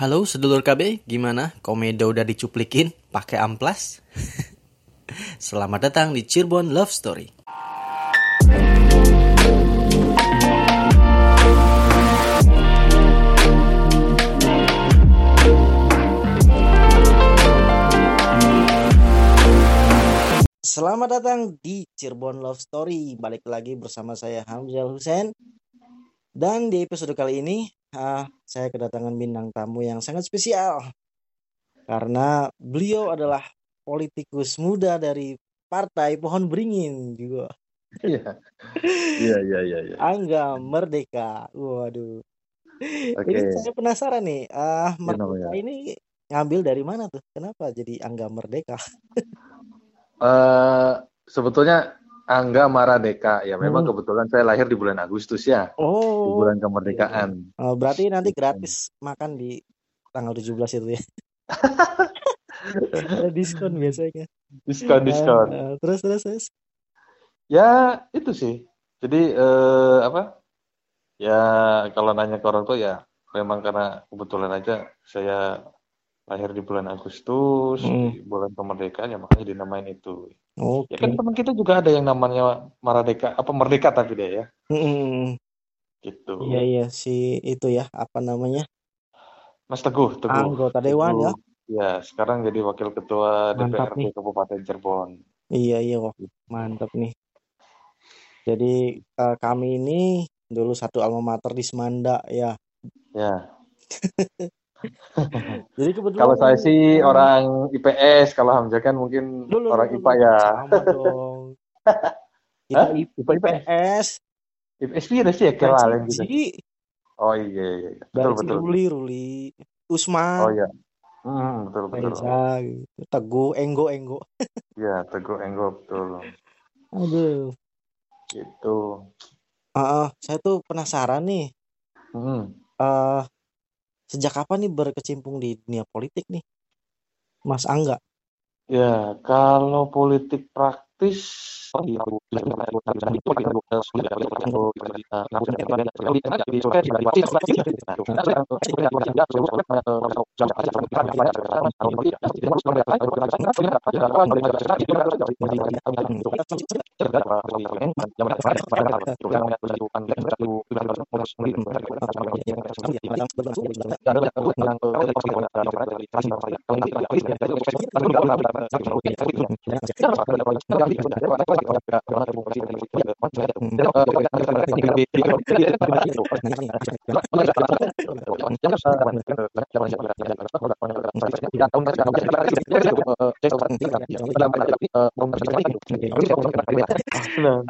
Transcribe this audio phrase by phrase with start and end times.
[0.00, 1.52] Halo sedulur KB, gimana?
[1.60, 4.00] Komedo udah dicuplikin pakai amplas?
[5.36, 7.28] Selamat datang di Cirebon Love Story.
[20.64, 23.20] Selamat datang di Cirebon Love Story.
[23.20, 25.36] Balik lagi bersama saya Hamzal Hussein.
[26.32, 30.82] Dan di episode kali ini uh, saya kedatangan bintang tamu yang sangat spesial.
[31.86, 33.42] Karena beliau adalah
[33.82, 35.34] politikus muda dari
[35.70, 37.50] Partai Pohon Beringin juga.
[38.06, 38.38] Iya.
[39.18, 39.96] Iya, iya, iya, iya.
[39.98, 41.50] Angga Merdeka.
[41.50, 42.22] Waduh.
[43.18, 43.28] Oke.
[43.28, 45.46] Ini saya penasaran nih, uh, Iya, Merdeka namanya.
[45.58, 45.74] ini
[46.30, 47.20] ngambil dari mana tuh?
[47.34, 48.78] Kenapa jadi Angga Merdeka?
[50.20, 50.92] Eh,
[51.26, 51.96] sebetulnya
[52.30, 53.90] Angga Maradeka ya memang Hmm.
[53.90, 57.30] kebetulan saya lahir di bulan Agustus ya, di Oh, bulan kemerdekaan.
[57.58, 59.58] Oh, berarti nanti gratis makan di
[60.14, 61.02] tanggal 17 itu ya.
[62.94, 64.24] Ada diskon biasanya.
[64.62, 65.48] Diskon diskon.
[65.50, 66.44] Ah, terus terus terus.
[67.50, 68.54] Ya itu sih.
[69.02, 70.38] Jadi eh, apa?
[71.18, 71.40] Ya
[71.92, 72.94] kalau nanya ke orang tua ya
[73.34, 75.66] memang karena kebetulan aja saya
[76.30, 78.14] lahir di bulan Agustus, Hmm.
[78.14, 80.30] di bulan kemerdekaan ya makanya dinamain itu.
[80.54, 80.94] Oke.
[80.94, 85.34] Ya kan teman kita juga ada yang namanya Maradeka, apa Merdeka tapi dia ya, Mm-mm.
[86.06, 86.34] gitu.
[86.46, 88.62] Iya iya si itu ya apa namanya
[89.70, 90.54] Mas Teguh, Teguh.
[90.54, 91.30] anggota dewan ya.
[91.30, 91.50] Teguh.
[91.70, 94.10] Ya, sekarang jadi wakil ketua Mantap DPRD nih.
[94.14, 95.10] Kabupaten Cirebon.
[95.50, 96.14] Iya iya wah
[96.50, 97.14] mantap nih.
[98.46, 102.58] Jadi eh, kami ini dulu satu alma mater di Semanda ya.
[103.14, 103.54] Ya.
[105.76, 107.10] Jadi kebetulan Kalau saya sih Hmm.
[107.10, 107.42] orang
[107.72, 110.36] IPS, kalau Hamzah kan mungkin Dulu, orang dulu, IPA ya.
[110.64, 111.40] Sama dong.
[112.70, 114.06] Kita IPA IPS.
[114.80, 116.24] IPS itu sih ya kelal yang gitu.
[117.20, 117.90] Oh iya iya.
[118.00, 118.04] iya.
[118.08, 118.56] Betul betul.
[118.64, 119.28] Ruli Ruli
[119.92, 120.68] Usman Oh iya.
[121.20, 122.16] Hmm, betul betul.
[122.16, 123.02] Reza gitu.
[123.12, 124.18] Teguh Enggo Enggo.
[124.80, 126.24] Iya, Teguh Enggo betul.
[126.96, 127.52] Aduh.
[128.32, 128.76] Gitu.
[129.76, 131.52] Ah, ah, saya tuh penasaran nih.
[132.16, 132.56] Hmm.
[132.80, 133.22] eh
[134.10, 136.42] sejak kapan nih berkecimpung di dunia politik nih,
[137.46, 138.02] Mas Angga?
[138.66, 140.50] Ya, kalau politik
[141.00, 141.40] praktis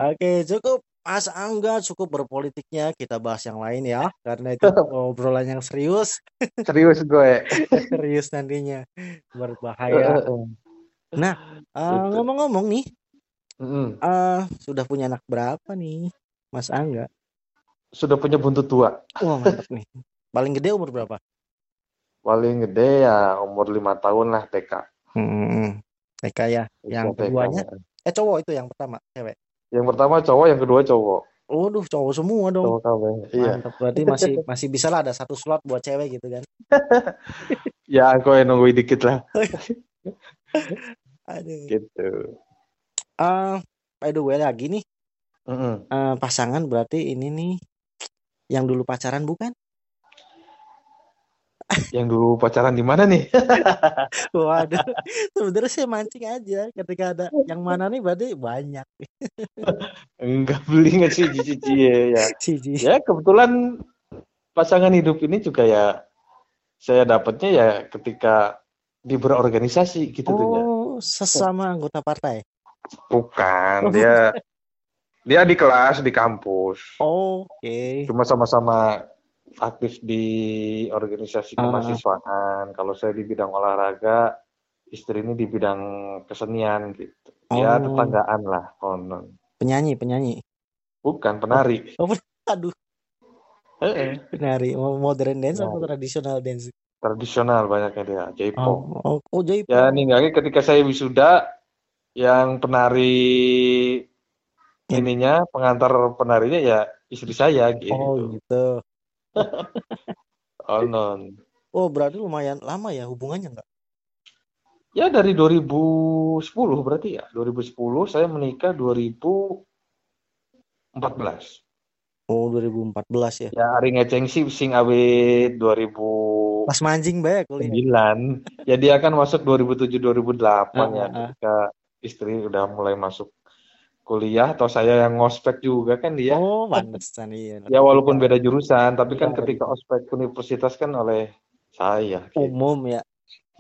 [0.00, 2.92] Oke, cukup Mas Angga cukup berpolitiknya.
[2.97, 6.20] Kita bahas yang lain ya, karena itu obrolan yang serius,
[6.60, 7.44] Serius gue.
[7.88, 8.84] serius nantinya
[9.32, 10.20] berbahaya.
[11.10, 11.34] Nah,
[11.75, 12.06] eh, Gitu.
[12.14, 12.84] ngomong-ngomong nih,
[13.60, 14.00] Mm-mm.
[14.00, 16.09] eh sudah punya anak berapa nih,
[16.48, 17.12] Mas Angga?
[17.93, 19.04] Sudah punya buntut tua.
[19.21, 19.84] Wah mantap nih.
[20.32, 21.21] Paling gede umur berapa?
[22.25, 24.72] Paling gede ya umur lima tahun lah TK.
[25.12, 25.84] Hmm,
[26.25, 26.65] TK ya.
[26.87, 27.19] Yang TK.
[27.28, 27.62] keduanya,
[28.06, 29.37] eh cowok itu yang pertama, cewek.
[29.69, 31.20] Yang pertama cowok, yang kedua cowok.
[31.50, 32.65] Waduh, cowok semua dong.
[32.65, 33.15] Cowok kabeh.
[33.34, 33.53] Iya.
[33.59, 33.72] Mantap.
[33.76, 36.43] Berarti masih masih bisa lah ada satu slot buat cewek gitu kan.
[37.91, 39.26] Ya aku yang nungguin dikit lah.
[41.34, 41.66] Aduh.
[41.66, 42.38] Gitu.
[43.20, 43.60] Ah,
[44.00, 44.84] by the way lagi nih,
[45.44, 45.84] Mm-mm.
[45.92, 47.53] eh, pasangan berarti ini nih
[48.48, 49.53] yang dulu pacaran bukan?
[51.92, 53.28] Yang dulu pacaran di mana nih?
[54.32, 54.81] Waduh,
[55.36, 56.72] sebenarnya saya mancing aja.
[56.72, 58.88] Ketika ada yang mana nih berarti banyak.
[60.25, 61.75] Enggak beli nggak sih cici
[62.16, 62.25] ya.
[62.41, 62.81] Siji.
[62.81, 63.84] Ya kebetulan
[64.56, 66.08] pasangan hidup ini juga ya
[66.81, 68.64] saya dapatnya ya ketika
[69.05, 70.62] di berorganisasi gitu tuh ya.
[70.64, 72.40] Oh, sesama anggota partai.
[73.06, 74.35] Bukan, dia
[75.23, 76.97] dia di kelas di kampus.
[76.99, 78.09] Oke.
[78.09, 79.05] Cuma sama-sama
[79.59, 80.25] aktif di
[80.88, 81.69] organisasi Ah.
[81.69, 82.73] kemahasiswaan.
[82.73, 84.38] Kalau saya di bidang olahraga,
[84.88, 85.81] istri ini di bidang
[86.25, 87.31] kesenian gitu.
[87.50, 87.85] Ya Oh.
[87.85, 89.35] tetanggaan lah konon.
[89.59, 90.41] Penyanyi, penyanyi.
[91.03, 91.94] Bukan penari.
[92.47, 92.73] Aduh,
[93.81, 94.76] Eh, penari.
[94.76, 96.69] Modern dance atau tradisional dance?
[97.00, 98.69] tradisional banyaknya dia, J-pop.
[98.69, 101.49] Oh, oh, oh jadi Ya ninggalnya ketika saya wisuda,
[102.15, 103.17] yang penari
[104.91, 104.99] Ya.
[104.99, 107.95] ininya pengantar penarinya ya istri saya gitu.
[107.95, 108.65] Oh gitu.
[110.71, 111.35] Oh non.
[111.75, 113.69] Oh, berarti lumayan lama ya hubungannya nggak?
[114.95, 116.47] Ya dari 2010
[116.87, 117.27] berarti ya.
[117.35, 119.67] 2010 saya menikah 2014.
[122.31, 123.51] Oh, 2014 ya.
[123.51, 126.71] Ya hari ngeceng sih sing awet 2009.
[126.71, 128.15] Pas mancing banyak kuliah.
[128.62, 131.27] Ya dia kan masuk 2007 2008 Ah, ya ah, ah.
[131.35, 131.55] ketika
[132.00, 133.31] istri udah mulai masuk
[134.02, 136.35] kuliah atau saya yang ngospek juga kan dia.
[136.35, 137.62] Oh, pantesan iya.
[137.70, 141.31] Ya walaupun beda jurusan, tapi kan Iya, ketika ospek universitas kan oleh
[141.70, 142.26] saya.
[142.35, 142.50] gitu.
[142.50, 143.00] umum ya.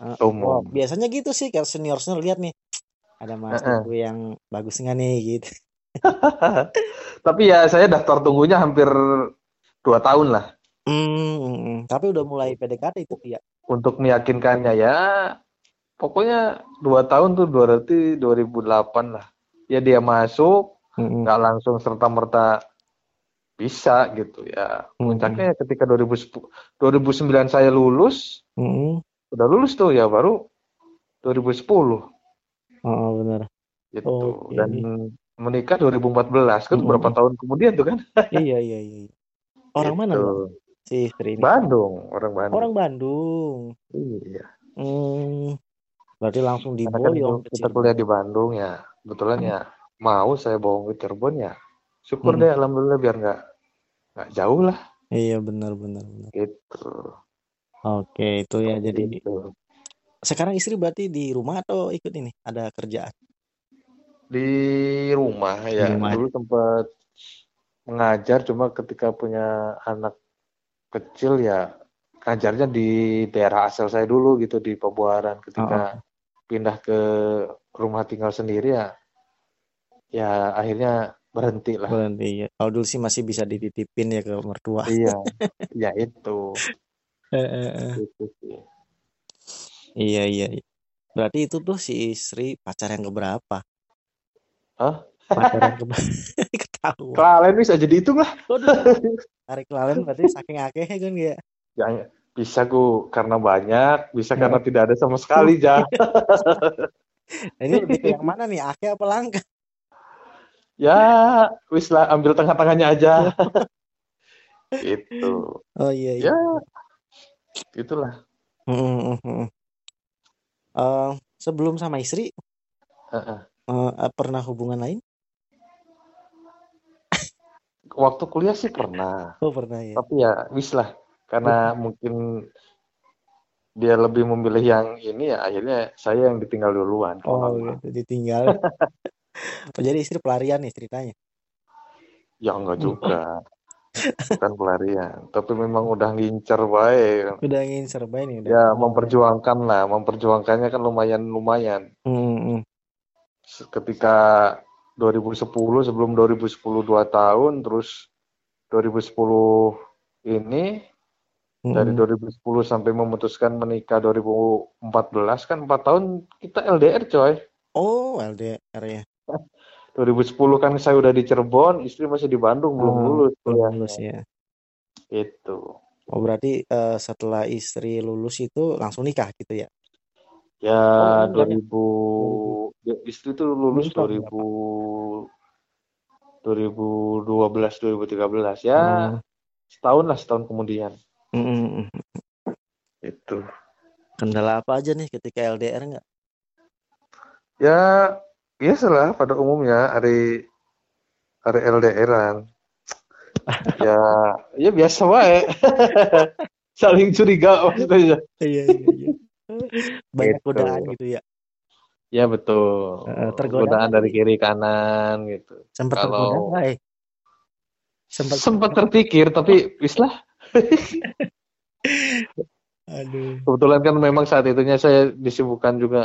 [0.00, 0.48] Ah, Umum.
[0.48, 2.56] oh, biasanya gitu sih kalau senior senior lihat nih
[3.20, 5.50] ada mahasiswa yang bagus nggak nih gitu.
[7.26, 8.88] Tapi ya saya daftar tunggunya hampir
[9.84, 10.46] dua tahun lah
[10.88, 11.78] Hmm, hmm, hmm.
[11.92, 13.38] tapi udah mulai PDKT itu ya.
[13.68, 14.96] untuk meyakinkannya ya.
[16.00, 19.26] Pokoknya dua tahun tuh berarti 2008 lah.
[19.68, 22.60] Ya dia masuk, Hmm, nggak langsung serta merta
[23.54, 24.90] bisa gitu ya.
[24.98, 25.14] Hmm.
[25.14, 26.50] Puncaknya ketika 2010,
[26.80, 29.04] 2009 saya lulus, hmm.
[29.30, 30.48] udah lulus tuh ya baru
[31.22, 32.10] 2010
[32.80, 33.44] Oh, benar.
[33.92, 34.08] gitu.
[34.08, 34.56] Oke.
[34.56, 34.70] Dan
[35.36, 36.88] menikah 2014 kan Mm-mm.
[36.88, 37.98] berapa tahun kemudian tuh kan?
[38.32, 39.08] iya, iya, iya.
[39.76, 40.24] Orang mana Gitu.
[40.24, 40.50] Bang?
[40.88, 41.42] si istri ini?
[41.44, 42.56] Bandung, orang Bandung.
[42.56, 43.56] Orang Bandung.
[43.92, 44.44] Iya.
[44.80, 45.60] Hmm.
[46.20, 48.84] Berarti langsung Karena kan diboyong ke kita kuliah di Bandung ya.
[49.00, 49.58] Kebetulan ya
[50.04, 51.56] mau saya bawa ke Cirebon ya.
[52.04, 52.44] Syukur Hmm.
[52.44, 53.40] deh alhamdulillah biar nggak
[54.14, 54.78] nggak jauh lah
[55.10, 56.30] Iya, benar, benar, benar.
[56.30, 56.86] gitu.
[57.82, 58.78] Oke, itu ya.
[58.78, 59.50] Jadi Gitu.
[60.22, 62.30] sekarang istri berarti di rumah atau ikut ini?
[62.46, 63.10] Ada kerjaan?
[64.30, 64.46] Di
[65.16, 65.90] rumah ya.
[65.90, 66.10] Di rumah.
[66.14, 66.86] Dulu sempat
[67.90, 70.14] mengajar cuma ketika punya anak
[70.94, 71.74] kecil ya
[72.22, 72.88] ngajarnya di
[73.34, 75.98] daerah asal saya dulu gitu di Pabuaran ketika
[76.50, 76.98] pindah ke
[77.70, 78.86] rumah tinggal sendiri ya
[80.10, 82.48] ya akhirnya berhenti lah Berhenti ya.
[82.58, 84.82] Kalau dulu sih masih bisa dititipin ya ke mertua.
[84.90, 85.14] iya
[85.86, 86.58] ya itu
[88.42, 88.58] sih
[89.90, 90.64] Iya, iya, iya.
[91.10, 93.58] Berarti itu tuh si istri pacar yang keberapa?
[94.78, 94.96] Hah?
[95.26, 96.10] Pacar yang keberapa?
[96.62, 97.12] Ketahuan.
[97.18, 98.30] kalian bisa jadi itu lah
[99.44, 101.36] tarik lalen berarti saking akeh kan ya.
[101.76, 102.08] ya
[102.40, 104.40] bisa ku karena banyak bisa Ya.
[104.48, 105.84] karena tidak ada sama sekali ja
[107.60, 108.58] Nah, ini lebih yang mana nih?
[108.64, 109.40] Akeh apa langka?
[110.80, 110.98] ya
[111.68, 113.14] wis lah ambil tengah-tengahnya aja
[114.80, 116.32] itu Oh iya, iya.
[116.32, 116.36] ya
[117.76, 118.24] itulah
[118.64, 119.50] Mm.
[120.70, 121.10] Eh,
[121.42, 122.30] sebelum sama istri,
[123.10, 123.38] Heeh.
[123.68, 124.98] eh, pernah hubungan lain?
[127.90, 129.98] waktu kuliah sih pernah Oh pernah ya.
[129.98, 130.94] tapi ya wis lah
[131.30, 132.44] karena mungkin
[133.70, 138.44] dia lebih memilih yang ini ya akhirnya saya yang ditinggal duluan Oh gitu, ditinggal.
[139.72, 141.14] Oh, jadi istri pelarian nih ceritanya.
[142.42, 143.40] ya enggak juga
[144.36, 148.50] bukan pelarian tapi memang udah ngincer baik Udah ingin serba ini udah.
[148.50, 152.60] ya memperjuangkan lah memperjuangkannya kan lumayan lumayan Mm, mm, mm.
[153.70, 154.16] ketika
[154.98, 155.46] 2010
[155.86, 156.50] sebelum 2010
[156.84, 158.10] dua tahun terus
[158.68, 159.14] 2010
[160.26, 160.84] ini
[161.68, 161.96] dari mm.
[161.96, 166.04] 2010 sampai memutuskan menikah 2014 kan 4 tahun
[166.42, 167.32] kita LDR coy
[167.74, 169.02] Oh LDR ya.
[169.96, 173.70] 2010 kan saya udah di Cirebon istri masih di Bandung belum Oh, lulus belum kuliahnya.
[173.70, 174.18] lulus ya.
[175.10, 175.58] itu
[176.12, 179.68] Oh berarti eh, setelah istri lulus itu langsung nikah gitu ya?
[180.66, 181.58] ya Oh, enggak ya.
[181.60, 181.76] 2000
[182.88, 184.40] ya, istri tuh lulus Lulus tahun 2000
[186.44, 189.20] 2012 2013 ya Hmm,
[189.74, 190.92] setahun lah setahun kemudian
[191.32, 191.86] mm, mm, mm.
[193.00, 193.38] itu
[194.18, 196.06] Kendala apa aja nih ketika LDR nggak?
[197.56, 197.80] Ya,
[198.60, 200.44] biasalah pada umumnya hari
[201.40, 202.36] hari LDRan.
[203.80, 203.96] Ya,
[204.60, 205.48] ya biasa wae.
[206.80, 208.20] Saling curiga maksudnya.
[208.38, 209.10] Iya iya iya.
[210.12, 210.44] Banyak Gitu.
[210.44, 211.20] godaan gitu ya.
[212.12, 213.08] Ya betul.
[213.08, 215.66] Eh, tergoda Godaan dari kiri kanan gitu.
[215.72, 216.76] Sempat Kalau- tergoda eh?
[218.06, 218.36] Sempat.
[218.38, 220.12] Sempat terpikir tapi wis lah.
[222.90, 223.38] Aduh.
[223.46, 226.02] Kebetulan kan memang saat itunya saya disibukkan juga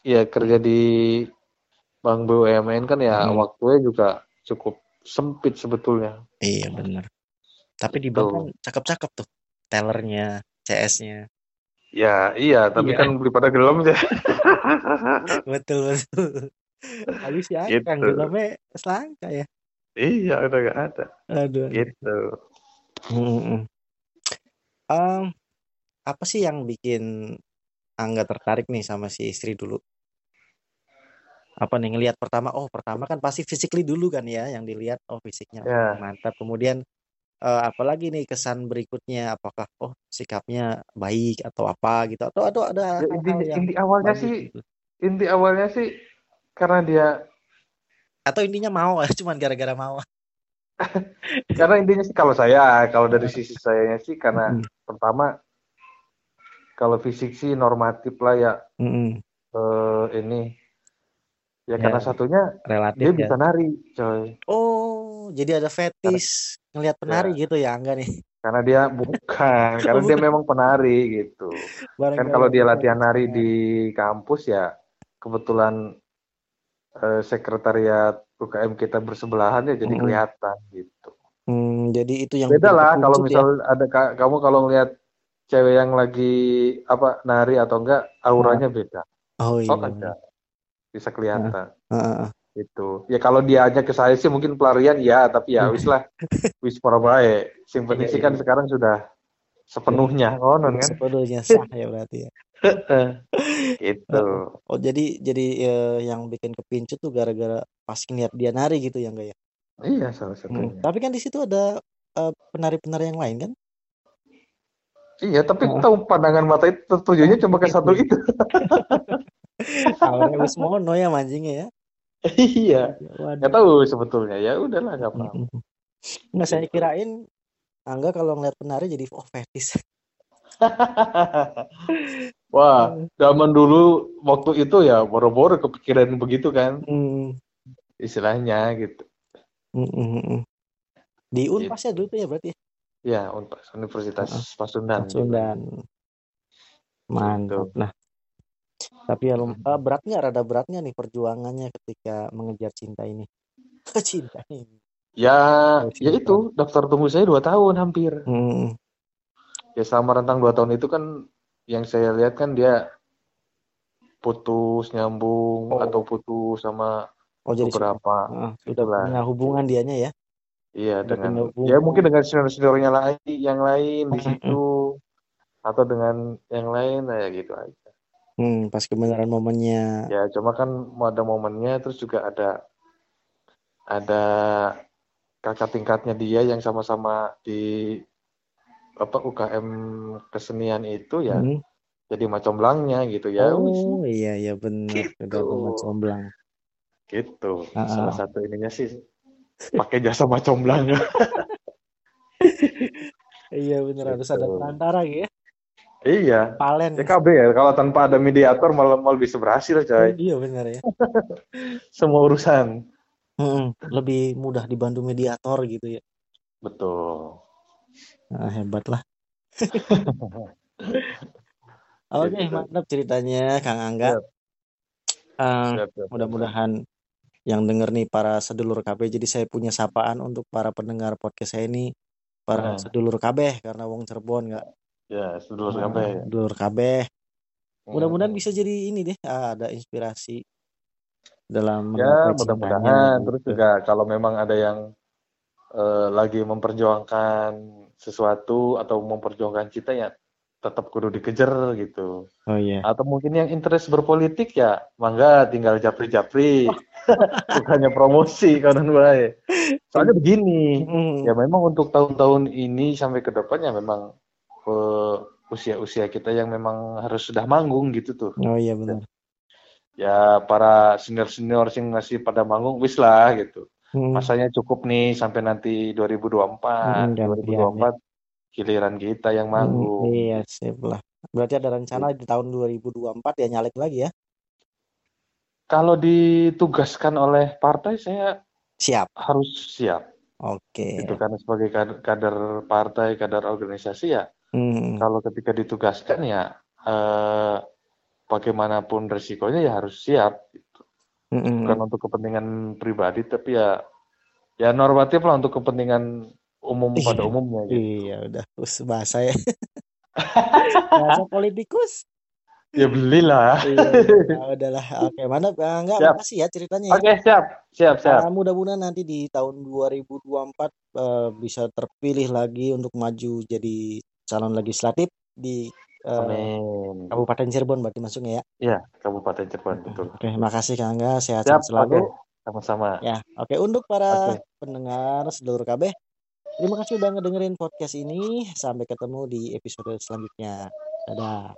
[0.00, 0.80] ya kerja di
[2.00, 3.36] Bank BUMN kan ya Hmm.
[3.36, 4.08] waktunya juga
[4.48, 6.24] cukup sempit sebetulnya.
[6.40, 7.04] Iya benar.
[7.76, 9.28] Tapi di bank kan cakep-cakep tuh.
[9.70, 11.30] Tellernya, CS-nya.
[11.94, 12.98] Ya, iya, tapi Iya.
[13.04, 13.94] kan beli pada gelem ya.
[15.52, 16.50] Betul betul.
[17.06, 17.84] Habis ya Gitu.
[17.84, 19.44] Kang Gelame selangka ya.
[19.94, 21.06] Iya, udah gak ada.
[21.28, 21.68] Aduh.
[21.70, 22.16] Gitu.
[24.90, 25.24] Em,
[26.04, 27.34] apa sih yang bikin
[28.00, 29.76] Angga tertarik nih sama si istri dulu?
[31.60, 32.48] Apa nih ngelihat pertama?
[32.56, 35.00] Oh pertama kan pasti physically dulu kan ya yang dilihat.
[35.12, 36.00] Oh fisiknya Ya.
[36.00, 36.32] mantap.
[36.40, 36.80] Kemudian
[37.44, 43.04] eh, apalagi nih kesan berikutnya apakah oh sikapnya baik atau apa gitu atau atau ada
[43.04, 44.60] Ya, hal-hal inti, yang inti awalnya bagus sih gitu
[45.00, 45.88] inti awalnya sih
[46.56, 47.06] karena dia
[48.24, 50.00] atau intinya mau cuman gara-gara mau
[51.58, 54.64] karena intinya sih kalau saya kalau dari sisi saya sih karena Mm-mm.
[54.88, 55.36] pertama
[56.80, 58.52] kalau fisik sih normatif lah ya.
[58.80, 59.20] Mm-mm.
[59.52, 60.56] eh, ini.
[61.68, 61.86] Ya Ya.
[61.86, 63.16] karena satunya relatif dia ya.
[63.20, 64.22] bisa nari coy.
[64.50, 68.10] Oh jadi ada fetish ngelihat penari gitu ya enggak nih.
[68.40, 71.52] Karena dia bukan karena dia memang penari gitu.
[72.00, 73.50] Bareng kan kalau dia latihan nari di
[73.94, 74.74] kampus ya
[75.20, 75.94] kebetulan
[76.96, 80.02] eh, sekretariat UKM kita bersebelahan ya jadi Mm-mm.
[80.02, 81.10] kelihatan gitu.
[81.46, 84.90] Hmm, jadi itu yang beda lah kalau kepuncut misal ada ka- kamu kalau ngelihat
[85.50, 86.34] cewek yang lagi
[86.86, 89.02] apa nari atau enggak auranya beda.
[89.02, 89.42] Ya.
[89.42, 89.70] oh iya.
[89.72, 90.12] oh ada
[90.90, 91.74] bisa kelihatan.
[91.90, 92.28] Heeh.
[92.50, 93.06] gitu.
[93.06, 96.06] Ya kalau dia aja ke saya sih mungkin pelarian ya tapi ya wis lah.
[96.62, 98.40] Wis para baik sing penting Iya, sih iya, kan iya.
[98.44, 98.96] sekarang sudah
[99.64, 100.92] sepenuhnya konon kan?
[100.92, 102.30] Sepenuhnya sah ya berarti ya
[103.80, 104.22] gitu.
[104.70, 109.10] Oh jadi jadi eh, yang bikin kepincut tuh gara-gara pas ngeliat dia nari gitu ya
[109.10, 109.36] enggak ya?
[109.80, 110.82] Iya salah Hmm, satunya.
[110.84, 111.80] tapi kan di situ ada
[112.20, 113.50] eh, penari-penari yang lain kan?
[115.20, 115.80] Iya tapi Heeh.
[115.84, 118.16] tahu pandangan mata itu tujuannya cuma ke satu itu.
[120.08, 121.66] Awalnya wis mono ya mancingnya ya?
[122.36, 122.96] Iya.
[123.40, 124.36] Nggak tahu sebetulnya.
[124.40, 125.60] Ya udahlah nggak Mm-mm.
[126.32, 127.10] Nggak saya kirain
[127.84, 129.76] Angga kalau ngeliat penari jadi oh fetis.
[132.50, 137.34] wah zaman dulu waktu itu ya boro-boro kepikiran begitu kan Hmm.
[137.98, 139.06] istilahnya gitu
[139.70, 140.42] Mm-mm.
[141.30, 141.54] Di Gitu.
[141.54, 142.56] Unpas ya dulu tuh ya berarti ya.
[143.06, 145.58] ya Unpas Universitas Pasundan Pasundan.
[147.10, 147.70] Mantap.
[147.78, 147.90] Nah,
[149.06, 150.22] tapi ya lum- eh, berat nggak?
[150.30, 153.26] Rada berat nggak nih perjuangannya ketika mengejar cinta ini?
[154.10, 154.78] cinta ini.
[155.14, 155.38] ya
[155.86, 158.78] Oh, ya itu daftar tunggu saya dua tahun hampir Hmm.
[159.74, 161.26] ya selama rentang dua tahun itu kan
[161.70, 162.90] yang saya lihat kan dia
[164.18, 165.78] putus nyambung Oh.
[165.80, 167.06] atau putus sama
[167.46, 169.04] Oh jadi beberapa ah, sudah itulah.
[169.08, 170.10] punya hubungan dianya ya?
[170.70, 174.94] iya dengan ya mungkin dengan senior-seniornya lain yang lain di situ
[175.66, 177.88] atau dengan yang lain nah, ya gitu aja
[178.40, 180.08] Hmm, pas kebenaran momennya.
[180.08, 180.70] ya cuma kan
[181.04, 182.64] ada momennya terus juga ada
[183.84, 184.22] ada
[185.44, 187.98] kakak tingkatnya dia yang sama-sama di
[189.00, 189.66] apa UKM
[190.28, 191.64] kesenian itu ya Hmm.
[192.10, 193.54] jadi macam belangnya gitu ya.
[193.54, 194.92] Oh iya iya benar.
[194.92, 195.14] Gitu.
[195.24, 196.22] Udah rumah comblang.
[197.06, 197.88] gitu Ah, ah.
[197.90, 198.86] salah satu ininya sih
[199.74, 200.86] pakai jasa macam belang
[203.50, 204.36] Iya benar harus Gitu.
[204.38, 205.26] ada perantara ya.
[206.00, 206.96] iya Palen.
[206.96, 210.80] ya KB ya kalau tanpa ada mediator malah malah bisa berhasil coy Iya benar ya.
[211.98, 212.86] semua urusan
[213.36, 213.72] Mm-mm.
[213.90, 216.02] Lebih mudah dibantu mediator gitu ya.
[216.60, 217.40] betul
[218.30, 219.02] Nah, hebat lah.
[222.10, 222.50] Oke, Gitu.
[222.54, 224.18] mantap ceritanya Kang Angga.
[224.18, 224.24] Siap.
[225.40, 226.84] Siap, siap, mudah-mudahan
[227.48, 229.08] yang denger nih para sedulur KB.
[229.08, 231.90] Jadi saya punya sapaan untuk para pendengar podcast saya ini
[232.44, 232.78] para Nah.
[232.78, 234.66] sedulur KB karena wong Cirebon nggak
[235.10, 235.96] ya sedulur Nah, KB
[236.26, 236.78] sedulur KB.
[237.90, 238.38] Mudah-mudahan Hmm.
[238.38, 240.44] bisa jadi ini deh ah, ada inspirasi
[241.50, 243.50] dalam ya mudah-mudahan cintanya terus gitu.
[243.54, 244.78] juga kalau memang ada yang
[245.74, 247.50] eh, lagi memperjuangkan
[248.00, 250.08] sesuatu atau memperjuangkan cinta ya
[250.60, 252.80] tetap kudu dikejar gitu Oh iya.
[252.80, 256.68] atau mungkin yang interest berpolitik ya mangga tinggal japri-japri
[257.56, 259.36] bukannya promosi kanan bae
[259.92, 261.28] soalnya begini Mm.
[261.28, 264.16] ya memang untuk tahun-tahun ini sampai ke depannya memang
[264.64, 265.16] eh,
[265.48, 269.04] usia-usia kita yang memang harus sudah manggung gitu tuh Oh iya benar.
[269.96, 274.14] ya para senior-senior sing masih pada manggung wis lah gitu Mm.
[274.16, 277.94] masanya cukup nih sampai nanti 2024 Mm, gantian, 2024
[278.56, 281.00] giliran kita yang Mm, manggung Iya, sip lah.
[281.34, 284.10] Berarti ada rencana di tahun 2024 ya nyalek lagi ya?
[285.70, 288.42] kalau ditugaskan oleh partai saya
[288.80, 289.08] Siap.
[289.14, 290.02] harus siap
[290.40, 291.04] Oke.
[291.04, 294.98] itu karena sebagai kader, kader partai kader organisasi ya Hmm.
[294.98, 296.42] kalau ketika ditugaskan ya
[296.82, 297.56] eh,
[298.26, 300.32] bagaimanapun resikonya ya harus siap
[301.30, 301.62] Mm-mm.
[301.62, 302.46] bukan untuk kepentingan
[302.76, 303.78] pribadi tapi ya
[304.58, 306.26] ya normatif lah untuk kepentingan
[306.60, 307.06] umum Iya.
[307.06, 307.80] pada umumnya gitu.
[307.80, 309.32] Iya udah, terus bahasa ya.
[311.00, 312.04] bahasa politikus.
[312.70, 313.88] ya belilah Iya,
[314.30, 314.86] nah, udahlah.
[315.10, 316.14] Oke, mana enggak Siap.
[316.14, 316.94] makasih ya ceritanya ya.
[316.94, 317.44] oke siap
[317.74, 323.76] siap siap Ah, mudah-mudahan nanti di tahun 2024 eh, bisa terpilih lagi untuk maju jadi
[324.22, 325.66] calon legislatif di
[326.08, 327.06] Amin.
[327.06, 328.42] Eh, Kabupaten Cirebon berarti masuknya ya?
[328.60, 330.06] Iya, Kabupaten Cirebon betul.
[330.16, 332.08] Oke, terima makasih Kang Angga, sehat, Siap, selalu.
[332.40, 332.96] Sama-sama.
[333.04, 334.40] Ya, oke untuk para okay.
[334.56, 335.92] pendengar seluruh KB,
[336.56, 338.48] terima kasih udah ngedengerin podcast ini.
[338.56, 340.72] Sampai ketemu di episode selanjutnya.
[341.04, 341.52] Dadah.